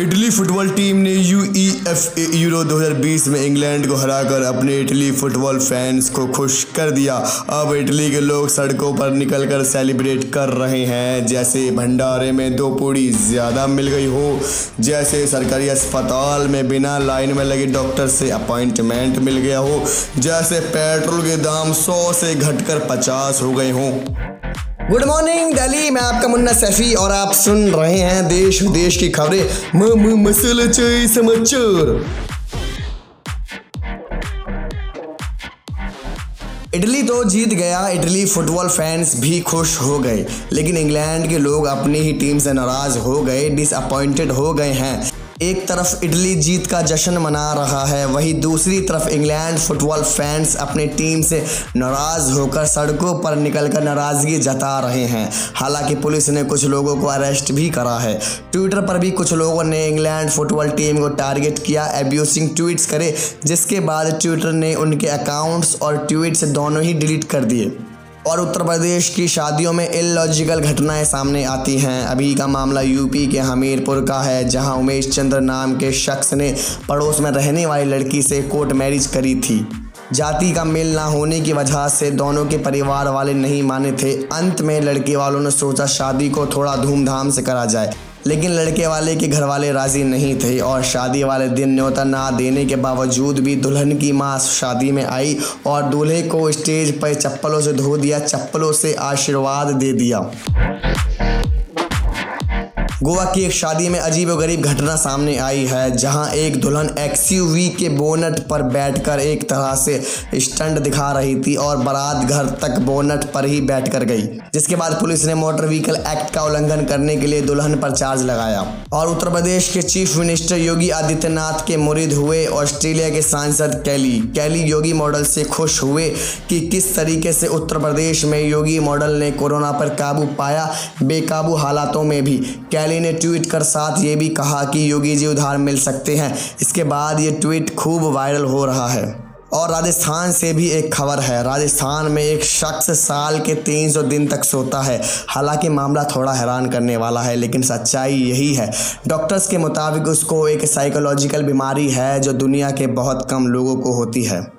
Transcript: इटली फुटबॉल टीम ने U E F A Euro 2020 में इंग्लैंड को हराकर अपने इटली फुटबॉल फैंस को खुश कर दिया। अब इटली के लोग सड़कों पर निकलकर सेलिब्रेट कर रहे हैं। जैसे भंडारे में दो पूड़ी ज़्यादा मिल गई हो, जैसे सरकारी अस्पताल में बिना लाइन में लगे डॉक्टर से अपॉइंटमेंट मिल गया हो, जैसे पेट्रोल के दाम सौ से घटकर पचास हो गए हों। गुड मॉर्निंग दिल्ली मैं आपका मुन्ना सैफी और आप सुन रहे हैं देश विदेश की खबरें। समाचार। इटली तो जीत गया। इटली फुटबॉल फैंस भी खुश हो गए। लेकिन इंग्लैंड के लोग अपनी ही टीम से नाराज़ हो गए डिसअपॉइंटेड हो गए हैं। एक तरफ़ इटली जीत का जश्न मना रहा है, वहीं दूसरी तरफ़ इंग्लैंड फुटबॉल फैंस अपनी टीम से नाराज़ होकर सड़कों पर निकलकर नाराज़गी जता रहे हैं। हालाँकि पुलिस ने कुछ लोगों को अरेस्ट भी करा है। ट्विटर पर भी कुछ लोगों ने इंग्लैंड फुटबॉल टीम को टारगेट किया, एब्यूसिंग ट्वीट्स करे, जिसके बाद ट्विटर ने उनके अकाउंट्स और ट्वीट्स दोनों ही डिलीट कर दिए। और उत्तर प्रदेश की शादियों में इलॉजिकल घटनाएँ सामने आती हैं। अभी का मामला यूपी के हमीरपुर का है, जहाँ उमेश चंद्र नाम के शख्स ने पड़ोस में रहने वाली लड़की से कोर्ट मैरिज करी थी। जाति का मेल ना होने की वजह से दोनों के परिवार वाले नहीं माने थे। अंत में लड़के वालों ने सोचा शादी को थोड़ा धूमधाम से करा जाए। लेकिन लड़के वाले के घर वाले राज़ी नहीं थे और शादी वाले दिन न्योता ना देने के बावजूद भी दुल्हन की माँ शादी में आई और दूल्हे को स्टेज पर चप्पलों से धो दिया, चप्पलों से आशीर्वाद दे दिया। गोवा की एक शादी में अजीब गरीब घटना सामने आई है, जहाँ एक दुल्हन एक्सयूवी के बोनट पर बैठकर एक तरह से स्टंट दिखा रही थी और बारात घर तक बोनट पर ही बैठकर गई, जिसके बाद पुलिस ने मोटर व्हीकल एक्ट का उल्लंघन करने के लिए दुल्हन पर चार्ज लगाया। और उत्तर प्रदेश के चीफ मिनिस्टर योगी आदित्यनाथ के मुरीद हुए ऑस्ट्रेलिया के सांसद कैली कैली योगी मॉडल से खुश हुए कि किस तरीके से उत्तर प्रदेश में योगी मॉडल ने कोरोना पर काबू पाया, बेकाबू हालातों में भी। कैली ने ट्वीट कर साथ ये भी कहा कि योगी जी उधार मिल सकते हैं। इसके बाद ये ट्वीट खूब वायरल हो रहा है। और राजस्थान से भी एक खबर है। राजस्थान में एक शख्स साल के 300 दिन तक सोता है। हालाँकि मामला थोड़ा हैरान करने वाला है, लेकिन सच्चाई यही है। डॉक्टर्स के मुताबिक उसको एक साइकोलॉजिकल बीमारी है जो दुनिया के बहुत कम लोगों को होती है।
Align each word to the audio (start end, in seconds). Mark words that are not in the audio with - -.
इटली 0.00 0.28
फुटबॉल 0.30 0.68
टीम 0.70 0.96
ने 0.96 1.12
U E F A 1.12 2.24
Euro 2.38 2.62
2020 2.64 3.26
में 3.28 3.40
इंग्लैंड 3.40 3.86
को 3.88 3.94
हराकर 3.96 4.42
अपने 4.44 4.78
इटली 4.80 5.10
फुटबॉल 5.12 5.58
फैंस 5.58 6.08
को 6.10 6.26
खुश 6.28 6.62
कर 6.76 6.90
दिया। 6.90 7.14
अब 7.50 7.72
इटली 7.74 8.10
के 8.10 8.20
लोग 8.20 8.48
सड़कों 8.48 8.92
पर 8.94 9.10
निकलकर 9.12 9.62
सेलिब्रेट 9.64 10.30
कर 10.34 10.48
रहे 10.54 10.84
हैं। 10.86 11.26
जैसे 11.26 11.70
भंडारे 11.70 12.30
में 12.32 12.56
दो 12.56 12.68
पूड़ी 12.74 13.08
ज़्यादा 13.10 13.66
मिल 13.66 13.88
गई 13.88 14.06
हो, 14.06 14.40
जैसे 14.80 15.26
सरकारी 15.26 15.68
अस्पताल 15.68 16.46
में 16.48 16.68
बिना 16.68 16.98
लाइन 16.98 17.32
में 17.32 17.44
लगे 17.44 17.66
डॉक्टर 17.72 18.08
से 18.08 18.30
अपॉइंटमेंट 18.32 19.18
मिल 19.18 19.38
गया 19.38 19.58
हो, 19.58 19.84
जैसे 20.18 20.60
पेट्रोल 20.68 21.22
के 21.22 21.36
दाम 21.42 21.72
सौ 21.74 22.12
से 22.12 22.34
घटकर 22.34 22.86
पचास 22.90 23.42
हो 23.42 23.52
गए 23.52 23.70
हों। 23.70 23.90
गुड 24.90 25.04
मॉर्निंग 25.04 25.54
दिल्ली 25.54 25.90
मैं 25.90 26.00
आपका 26.00 26.28
मुन्ना 26.28 26.52
सैफी 26.52 26.94
और 26.94 27.12
आप 27.12 27.32
सुन 27.32 27.70
रहे 27.70 27.98
हैं 27.98 28.28
देश 28.28 28.62
विदेश 28.62 28.96
की 28.96 29.08
खबरें। 29.08 29.48
समाचार। 31.08 32.04
इटली 36.74 37.02
तो 37.02 37.24
जीत 37.24 37.48
गया। 37.48 37.88
इटली 37.88 38.26
फुटबॉल 38.26 38.68
फैंस 38.68 39.20
भी 39.20 39.40
खुश 39.40 39.80
हो 39.80 39.98
गए। 39.98 40.26
लेकिन 40.52 40.76
इंग्लैंड 40.76 41.28
के 41.28 41.38
लोग 41.38 41.66
अपनी 41.66 41.98
ही 41.98 42.12
टीम 42.12 42.38
से 42.38 42.52
नाराज़ 42.52 42.98
हो 42.98 43.22
गए 43.22 43.48
डिसअपॉइंटेड 43.48 44.32
हो 44.32 44.54
गए 44.54 44.72
हैं। 44.72 45.15
एक 45.42 45.66
तरफ़ 45.68 46.04
इटली 46.04 46.34
जीत 46.34 46.66
का 46.66 46.80
जश्न 46.82 47.18
मना 47.18 47.52
रहा 47.52 47.84
है, 47.84 48.06
वहीं 48.06 48.32
दूसरी 48.40 48.80
तरफ़ 48.80 49.08
इंग्लैंड 49.08 49.58
फुटबॉल 49.58 50.02
फैंस 50.02 50.56
अपनी 50.56 50.86
टीम 50.86 51.22
से 51.22 51.44
नाराज़ 51.76 52.30
होकर 52.32 52.64
सड़कों 52.66 53.14
पर 53.14 53.36
निकलकर 53.36 53.82
नाराज़गी 53.82 54.38
जता 54.38 54.78
रहे 54.80 55.04
हैं। 55.04 55.30
हालाँकि 55.54 55.94
पुलिस 55.94 56.28
ने 56.28 56.44
कुछ 56.44 56.64
लोगों 56.64 56.96
को 56.96 57.06
अरेस्ट 57.06 57.52
भी 57.52 57.68
करा 57.70 57.98
है। 57.98 58.18
ट्विटर 58.52 58.80
पर 58.80 58.98
भी 58.98 59.10
कुछ 59.10 59.32
लोगों 59.32 59.64
ने 59.64 59.86
इंग्लैंड 59.86 60.30
फुटबॉल 60.30 60.68
टीम 60.68 60.98
को 60.98 61.08
टारगेट 61.08 61.58
किया, 61.58 61.86
एब्यूसिंग 61.86 62.56
ट्वीट्स 62.56 62.86
करे, 62.86 63.14
जिसके 63.44 63.80
बाद 63.80 64.18
ट्विटर 64.22 64.52
ने 64.52 64.74
उनके 64.74 65.06
अकाउंट्स 65.06 65.76
और 65.82 65.96
ट्वीट्स 65.96 66.44
दोनों 66.44 66.82
ही 66.82 66.92
डिलीट 66.92 67.24
कर 67.24 67.44
दिए। 67.44 67.76
और 68.26 68.40
उत्तर 68.40 68.62
प्रदेश 68.62 69.08
की 69.08 69.28
शादियों 69.28 69.72
में 69.72 69.88
इलॉजिकल 69.88 70.60
घटनाएँ 70.60 71.04
सामने 71.04 71.44
आती 71.44 71.76
हैं। 71.78 72.04
अभी 72.04 72.34
का 72.34 72.46
मामला 72.46 72.80
यूपी 72.80 73.26
के 73.26 73.38
हमीरपुर 73.38 74.00
का 74.04 74.20
है, 74.22 74.48
जहाँ 74.48 74.74
उमेश 74.76 75.08
चंद्र 75.10 75.40
नाम 75.40 75.74
के 75.74 75.92
शख्स 75.92 76.34
ने 76.34 76.54
पड़ोस 76.88 77.20
में 77.20 77.30
रहने 77.30 77.66
वाली 77.66 77.84
लड़की 77.84 78.22
से 78.22 78.42
कोर्ट 78.42 78.72
मैरिज 78.72 79.06
करी 79.06 79.34
थी। 79.34 79.66
जाति 80.12 80.52
का 80.52 80.64
मेल 80.64 80.94
ना 80.94 81.04
होने 81.04 81.40
की 81.40 81.52
वजह 81.52 81.88
से 81.88 82.10
दोनों 82.10 82.46
के 82.46 82.58
परिवार 82.58 83.08
वाले 83.08 83.34
नहीं 83.34 83.62
माने 83.62 83.92
थे। 83.92 84.12
अंत 84.12 84.60
में 84.60 84.80
लड़के 84.80 85.16
वालों 85.16 85.40
ने 85.40 85.50
सोचा 85.50 85.86
शादी 85.86 86.30
को 86.30 86.46
थोड़ा 86.46 86.76
धूमधाम 86.76 87.30
से 87.30 87.42
करा 87.42 87.64
जाए। 87.64 87.94
लेकिन 88.26 88.50
लड़के 88.50 88.86
वाले 88.86 89.14
के 89.16 89.26
घर 89.28 89.44
वाले 89.44 89.70
राज़ी 89.72 90.02
नहीं 90.04 90.34
थे 90.38 90.58
और 90.60 90.82
शादी 90.82 91.22
वाले 91.24 91.48
दिन 91.48 91.74
न्योता 91.74 92.04
ना 92.04 92.30
देने 92.30 92.64
के 92.64 92.76
बावजूद 92.76 93.38
भी 93.38 93.54
दुल्हन 93.56 93.96
की 93.98 94.12
माँ 94.12 94.38
शादी 94.38 94.90
में 94.92 95.04
आई 95.04 95.36
और 95.66 95.82
दूल्हे 95.82 96.22
को 96.22 96.50
स्टेज 96.52 97.00
पर 97.00 97.14
चप्पलों 97.14 97.60
से 97.60 97.72
धो 97.72 97.96
दिया, 97.96 98.18
चप्पलों 98.18 98.72
से 98.72 98.94
आशीर्वाद 98.94 99.74
दे 99.74 99.92
दिया। 99.92 100.18
गोवा 103.02 103.24
की 103.24 103.42
एक 103.44 103.52
शादी 103.52 103.88
में 103.88 103.98
अजीब 103.98 104.28
गरीब 104.30 104.62
घटना 104.62 104.94
सामने 104.96 105.36
आई 105.38 105.64
है, 105.66 105.90
जहाँ 105.92 106.28
एक 106.34 106.60
दुल्हन 106.60 106.88
एक्सयूवी 106.98 107.68
के 107.70 107.88
बोनट 107.88 108.38
पर 108.48 108.62
बैठकर 108.64 109.20
एक 109.20 109.42
तरह 109.50 109.74
से 109.74 109.98
स्टंट 110.36 110.78
दिखा 110.78 111.10
रही 111.12 111.34
थी 111.40 111.54
और 111.56 111.76
बारात 111.76 112.24
घर 112.24 112.46
तक 112.62 112.78
बोनट 112.80 113.24
पर 113.32 113.44
ही 113.44 113.60
बैठकर 113.62 114.04
गई, 114.04 114.22
जिसके 114.54 114.76
बाद 114.76 114.98
पुलिस 115.00 115.24
ने 115.24 115.34
मोटर 115.34 115.66
व्हीकल 115.66 115.96
एक्ट 115.96 116.32
का 116.34 116.44
उल्लंघन 116.44 116.84
करने 116.84 117.16
के 117.16 117.26
लिए 117.26 117.42
दुल्हन 117.42 117.78
पर 117.80 117.90
चार्ज 117.90 118.22
लगाया। 118.22 118.64
और 118.92 119.08
उत्तर 119.08 119.30
प्रदेश 119.30 119.68
के 119.68 119.82
चीफ 119.82 120.16
मिनिस्टर 120.16 120.56
योगी 120.56 120.90
आदित्यनाथ 120.92 121.66
के 121.66 121.76
मुरीद 121.76 122.12
हुए 122.12 122.44
ऑस्ट्रेलिया 122.54 123.10
के 123.10 123.22
सांसद 123.22 123.80
कैली 123.84 124.18
कैली 124.36 124.62
योगी 124.62 124.92
मॉडल 124.94 125.24
से 125.24 125.44
खुश 125.46 125.82
हुए 125.82 126.08
कि 126.48 126.60
किस 126.68 126.94
तरीके 126.96 127.32
से 127.32 127.46
उत्तर 127.50 127.78
प्रदेश 127.78 128.24
में 128.24 128.42
योगी 128.42 128.78
मॉडल 128.80 129.14
ने 129.14 129.30
कोरोना 129.32 129.72
पर 129.72 129.94
काबू 129.94 130.26
पाया, 130.38 130.68
बेकाबू 131.02 131.54
हालातों 131.56 132.02
में 132.04 132.22
भी। 132.24 132.36
कैली 132.70 132.84
ने 132.86 133.12
ट्वीट 133.12 133.50
कर 133.50 133.62
साथ 133.62 134.04
ये 134.04 134.16
भी 134.16 134.28
कहा 134.28 134.64
कि 134.64 134.90
योगी 134.90 135.16
जी 135.16 135.26
उधार 135.26 135.56
मिल 135.56 135.78
सकते 135.78 136.16
हैं। 136.16 136.38
इसके 136.62 136.84
बाद 136.84 137.20
ये 137.20 137.30
ट्वीट 137.30 137.74
खूब 137.74 138.02
वायरल 138.02 138.44
हो 138.44 138.64
रहा 138.64 138.88
है। 138.88 139.26
और 139.52 139.70
राजस्थान 139.70 140.32
से 140.32 140.52
भी 140.52 140.68
एक 140.68 140.94
खबर 140.94 141.18
है। 141.18 141.42
राजस्थान 141.42 142.12
में 142.12 142.22
एक 142.22 142.44
शख्स 142.44 142.90
साल 142.90 143.40
के 143.40 143.54
300 143.54 144.02
दिन 144.02 144.26
तक 144.26 144.44
सोता 144.44 144.82
है। 144.82 145.02
हालाँकि 145.28 145.68
मामला 145.68 146.04
थोड़ा 146.04 146.32
हैरान 146.32 146.70
करने 146.70 146.96
वाला 146.96 147.22
है, 147.22 147.36
लेकिन 147.36 147.62
सच्चाई 147.62 148.14
यही 148.14 148.54
है। 148.54 148.72
डॉक्टर्स 149.08 149.46
के 149.46 149.58
मुताबिक 149.58 150.08
उसको 150.08 150.48
एक 150.48 150.64
साइकोलॉजिकल 150.64 151.42
बीमारी 151.42 151.90
है 151.90 152.20
जो 152.20 152.32
दुनिया 152.32 152.70
के 152.70 152.86
बहुत 152.86 153.30
कम 153.30 153.46
लोगों 153.46 153.76
को 153.76 153.92
होती 153.92 154.24
है। 154.24 154.55